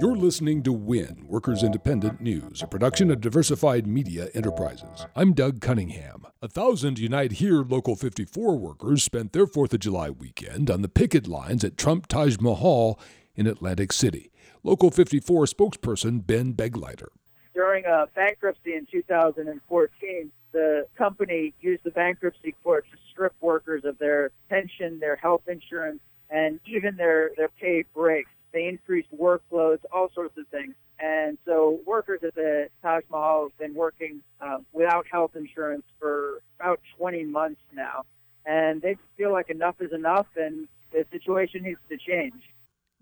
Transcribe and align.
You're 0.00 0.16
listening 0.16 0.62
to 0.64 0.72
WIN, 0.72 1.24
Workers 1.28 1.62
Independent 1.62 2.20
News, 2.20 2.62
a 2.62 2.66
production 2.66 3.10
of 3.10 3.20
Diversified 3.20 3.86
Media 3.86 4.28
Enterprises. 4.34 5.06
I'm 5.14 5.32
Doug 5.32 5.60
Cunningham. 5.60 6.26
A 6.42 6.48
thousand 6.48 6.98
Unite 6.98 7.32
Here 7.32 7.62
Local 7.62 7.96
54 7.96 8.58
workers 8.58 9.02
spent 9.02 9.32
their 9.32 9.46
4th 9.46 9.72
of 9.72 9.80
July 9.80 10.10
weekend 10.10 10.70
on 10.70 10.82
the 10.82 10.88
picket 10.88 11.26
lines 11.26 11.64
at 11.64 11.78
Trump 11.78 12.06
Taj 12.06 12.38
Mahal 12.40 12.98
in 13.34 13.46
Atlantic 13.46 13.92
City. 13.92 14.30
Local 14.62 14.90
54 14.90 15.46
spokesperson 15.46 16.26
Ben 16.26 16.54
Begleiter. 16.54 17.08
During 17.54 17.84
a 17.86 18.06
bankruptcy 18.14 18.74
in 18.74 18.86
2014, 18.90 20.30
the 20.52 20.86
company 20.96 21.54
used 21.60 21.84
the 21.84 21.90
bankruptcy 21.92 22.54
court 22.62 22.84
to 22.90 22.98
strip 23.10 23.34
workers 23.40 23.84
of 23.84 23.98
their 23.98 24.30
pension, 24.48 24.98
their 25.00 25.16
health 25.16 25.42
insurance, 25.48 26.00
and 26.34 26.58
even 26.66 26.96
their, 26.96 27.30
their 27.36 27.48
paid 27.48 27.86
breaks. 27.94 28.30
They 28.52 28.66
increased 28.66 29.08
workloads, 29.16 29.78
all 29.92 30.10
sorts 30.12 30.36
of 30.36 30.46
things. 30.48 30.74
And 30.98 31.38
so 31.46 31.80
workers 31.86 32.20
at 32.24 32.34
the 32.34 32.68
Taj 32.82 33.04
Mahal 33.10 33.44
have 33.44 33.58
been 33.58 33.74
working 33.74 34.20
uh, 34.40 34.58
without 34.72 35.06
health 35.06 35.36
insurance 35.36 35.84
for 35.98 36.42
about 36.58 36.80
20 36.98 37.24
months 37.24 37.60
now. 37.72 38.02
And 38.46 38.82
they 38.82 38.96
feel 39.16 39.32
like 39.32 39.48
enough 39.48 39.76
is 39.80 39.92
enough 39.92 40.26
and 40.36 40.66
the 40.92 41.06
situation 41.12 41.62
needs 41.62 41.80
to 41.88 41.96
change. 41.96 42.42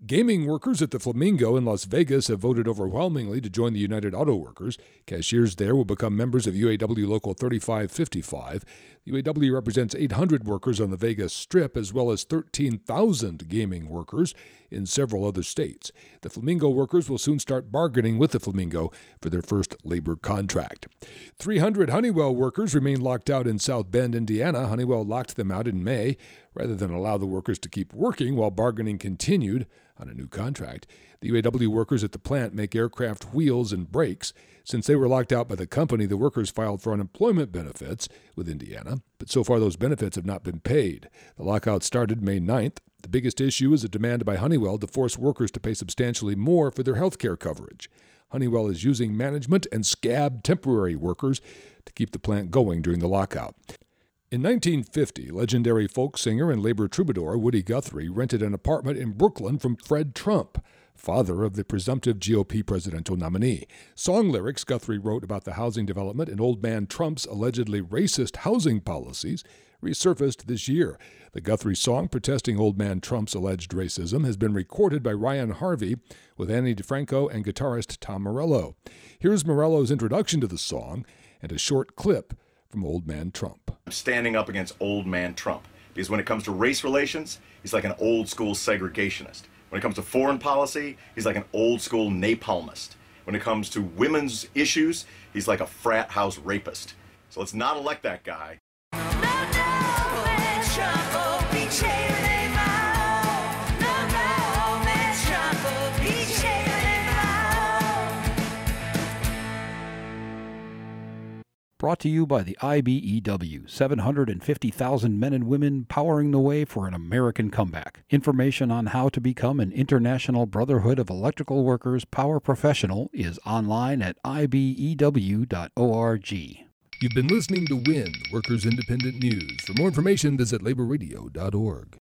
Gaming 0.05 0.45
workers 0.45 0.81
at 0.81 0.91
the 0.91 0.99
Flamingo 0.99 1.55
in 1.55 1.63
Las 1.63 1.85
Vegas 1.85 2.27
have 2.27 2.39
voted 2.39 2.67
overwhelmingly 2.67 3.39
to 3.39 3.49
join 3.49 3.71
the 3.71 3.79
United 3.79 4.13
Auto 4.13 4.35
Workers. 4.35 4.77
Cashiers 5.07 5.55
there 5.55 5.75
will 5.77 5.85
become 5.85 6.17
members 6.17 6.45
of 6.45 6.55
UAW 6.55 7.07
Local 7.07 7.33
3555. 7.33 8.65
UAW 9.07 9.53
represents 9.53 9.93
800 9.93 10.45
workers 10.45 10.79
on 10.79 10.89
the 10.89 10.95
Vegas 10.95 11.33
Strip 11.33 11.75
as 11.75 11.91
well 11.91 12.09
as 12.09 12.23
13,000 12.23 13.49
gaming 13.49 13.89
workers 13.89 14.33
in 14.71 14.85
several 14.85 15.25
other 15.25 15.43
states. 15.43 15.91
The 16.21 16.29
Flamingo 16.29 16.69
workers 16.69 17.09
will 17.09 17.17
soon 17.17 17.39
start 17.39 17.69
bargaining 17.69 18.17
with 18.17 18.31
the 18.31 18.39
Flamingo 18.39 18.91
for 19.21 19.29
their 19.29 19.41
first 19.41 19.75
labor 19.83 20.15
contract. 20.15 20.87
300 21.37 21.89
Honeywell 21.89 22.33
workers 22.33 22.73
remain 22.73 23.01
locked 23.01 23.29
out 23.29 23.45
in 23.45 23.59
South 23.59 23.91
Bend, 23.91 24.15
Indiana. 24.15 24.67
Honeywell 24.67 25.03
locked 25.03 25.35
them 25.35 25.51
out 25.51 25.67
in 25.67 25.83
May 25.83 26.15
rather 26.53 26.75
than 26.75 26.91
allow 26.91 27.17
the 27.17 27.25
workers 27.25 27.59
to 27.59 27.69
keep 27.69 27.93
working 27.93 28.37
while 28.37 28.51
bargaining 28.51 28.97
continued 28.97 29.67
on 29.99 30.09
a 30.09 30.13
new 30.13 30.27
contract. 30.27 30.87
The 31.21 31.31
UAW 31.31 31.67
workers 31.67 32.03
at 32.03 32.11
the 32.11 32.19
plant 32.19 32.53
make 32.53 32.75
aircraft 32.75 33.33
wheels 33.33 33.71
and 33.71 33.91
brakes. 33.91 34.33
Since 34.63 34.87
they 34.87 34.95
were 34.95 35.07
locked 35.07 35.33
out 35.33 35.47
by 35.49 35.55
the 35.55 35.67
company, 35.67 36.05
the 36.05 36.17
workers 36.17 36.49
filed 36.49 36.81
for 36.81 36.93
unemployment 36.93 37.51
benefits 37.51 38.07
with 38.35 38.49
Indiana, 38.49 39.01
but 39.19 39.29
so 39.29 39.43
far 39.43 39.59
those 39.59 39.75
benefits 39.75 40.15
have 40.15 40.25
not 40.25 40.43
been 40.43 40.59
paid. 40.59 41.09
The 41.37 41.43
lockout 41.43 41.83
started 41.83 42.21
May 42.21 42.39
9th. 42.39 42.77
The 43.01 43.09
biggest 43.09 43.41
issue 43.41 43.73
is 43.73 43.83
a 43.83 43.89
demand 43.89 44.23
by 44.23 44.37
Honeywell 44.37 44.77
to 44.79 44.87
force 44.87 45.17
workers 45.17 45.51
to 45.51 45.59
pay 45.59 45.73
substantially 45.73 46.35
more 46.35 46.71
for 46.71 46.83
their 46.83 46.95
health 46.95 47.19
care 47.19 47.35
coverage. 47.35 47.89
Honeywell 48.29 48.67
is 48.67 48.83
using 48.83 49.15
management 49.15 49.67
and 49.71 49.85
scab 49.85 50.41
temporary 50.41 50.95
workers 50.95 51.39
to 51.85 51.93
keep 51.93 52.11
the 52.11 52.19
plant 52.19 52.49
going 52.49 52.81
during 52.81 52.99
the 52.99 53.07
lockout. 53.07 53.55
In 54.33 54.41
1950, 54.41 55.29
legendary 55.29 55.87
folk 55.87 56.17
singer 56.17 56.49
and 56.49 56.59
labor 56.59 56.87
troubadour 56.87 57.37
Woody 57.37 57.61
Guthrie 57.61 58.09
rented 58.09 58.41
an 58.41 58.55
apartment 58.55 58.97
in 58.97 59.11
Brooklyn 59.11 59.59
from 59.59 59.75
Fred 59.75 60.15
Trump, 60.15 60.65
father 60.95 61.43
of 61.43 61.55
the 61.55 61.63
presumptive 61.63 62.17
GOP 62.17 62.65
presidential 62.65 63.15
nominee. 63.15 63.67
Song 63.93 64.31
lyrics 64.31 64.63
Guthrie 64.63 64.97
wrote 64.97 65.23
about 65.23 65.43
the 65.43 65.53
housing 65.53 65.85
development 65.85 66.29
and 66.29 66.41
Old 66.41 66.63
Man 66.63 66.87
Trump's 66.87 67.25
allegedly 67.25 67.79
racist 67.79 68.37
housing 68.37 68.81
policies 68.81 69.43
resurfaced 69.83 70.45
this 70.45 70.67
year. 70.67 70.97
The 71.33 71.41
Guthrie 71.41 71.75
song 71.75 72.07
protesting 72.07 72.59
Old 72.59 72.75
Man 72.75 73.01
Trump's 73.01 73.35
alleged 73.35 73.69
racism 73.69 74.25
has 74.25 74.35
been 74.35 74.55
recorded 74.55 75.03
by 75.03 75.13
Ryan 75.13 75.51
Harvey 75.51 75.97
with 76.37 76.49
Ani 76.49 76.73
DiFranco 76.73 77.31
and 77.31 77.45
guitarist 77.45 77.97
Tom 78.01 78.23
Morello. 78.23 78.77
Here's 79.19 79.45
Morello's 79.45 79.91
introduction 79.91 80.41
to 80.41 80.47
the 80.47 80.57
song 80.57 81.05
and 81.39 81.51
a 81.51 81.59
short 81.59 81.95
clip 81.95 82.33
from 82.73 82.85
Old 82.85 83.07
Man 83.07 83.29
Trump. 83.29 83.69
I'm 83.85 83.91
standing 83.91 84.35
up 84.35 84.49
against 84.49 84.75
Old 84.79 85.05
Man 85.05 85.35
Trump 85.35 85.67
because 85.93 86.09
when 86.09 86.19
it 86.19 86.25
comes 86.25 86.43
to 86.45 86.51
race 86.51 86.83
relations, 86.83 87.39
he's 87.61 87.71
like 87.71 87.83
an 87.83 87.93
old 87.99 88.27
school 88.27 88.55
segregationist. 88.55 89.43
When 89.69 89.77
it 89.77 89.83
comes 89.83 89.93
to 89.95 90.01
foreign 90.01 90.39
policy, 90.39 90.97
he's 91.13 91.27
like 91.27 91.35
an 91.35 91.45
old 91.53 91.81
school 91.81 92.09
napalmist. 92.09 92.95
When 93.25 93.35
it 93.35 93.43
comes 93.43 93.69
to 93.69 93.83
women's 93.83 94.47
issues, 94.55 95.05
he's 95.33 95.47
like 95.47 95.59
a 95.59 95.67
frat 95.67 96.09
house 96.09 96.39
rapist. 96.39 96.95
So 97.29 97.41
let's 97.41 97.53
not 97.53 97.77
elect 97.77 98.01
that 98.03 98.23
guy. 98.23 98.59
Brought 111.83 111.99
to 111.99 112.07
you 112.07 112.25
by 112.25 112.43
the 112.43 112.57
IBEW 112.61 113.69
750,000 113.69 115.19
men 115.19 115.33
and 115.33 115.43
women 115.43 115.83
powering 115.89 116.31
the 116.31 116.39
way 116.39 116.63
for 116.63 116.87
an 116.87 116.93
American 116.93 117.51
comeback. 117.51 118.05
Information 118.09 118.71
on 118.71 118.85
how 118.85 119.09
to 119.09 119.19
become 119.19 119.59
an 119.59 119.73
International 119.73 120.45
Brotherhood 120.45 120.97
of 120.97 121.09
Electrical 121.09 121.65
Workers 121.65 122.05
Power 122.05 122.39
Professional 122.39 123.09
is 123.11 123.37
online 123.45 124.01
at 124.01 124.15
ibew.org. 124.23 124.97
You've 126.31 127.13
been 127.13 127.27
listening 127.27 127.67
to 127.67 127.83
WIN, 127.85 128.13
Workers 128.31 128.65
Independent 128.65 129.21
News. 129.21 129.59
For 129.65 129.73
more 129.73 129.89
information, 129.89 130.37
visit 130.37 130.61
laborradio.org. 130.61 131.97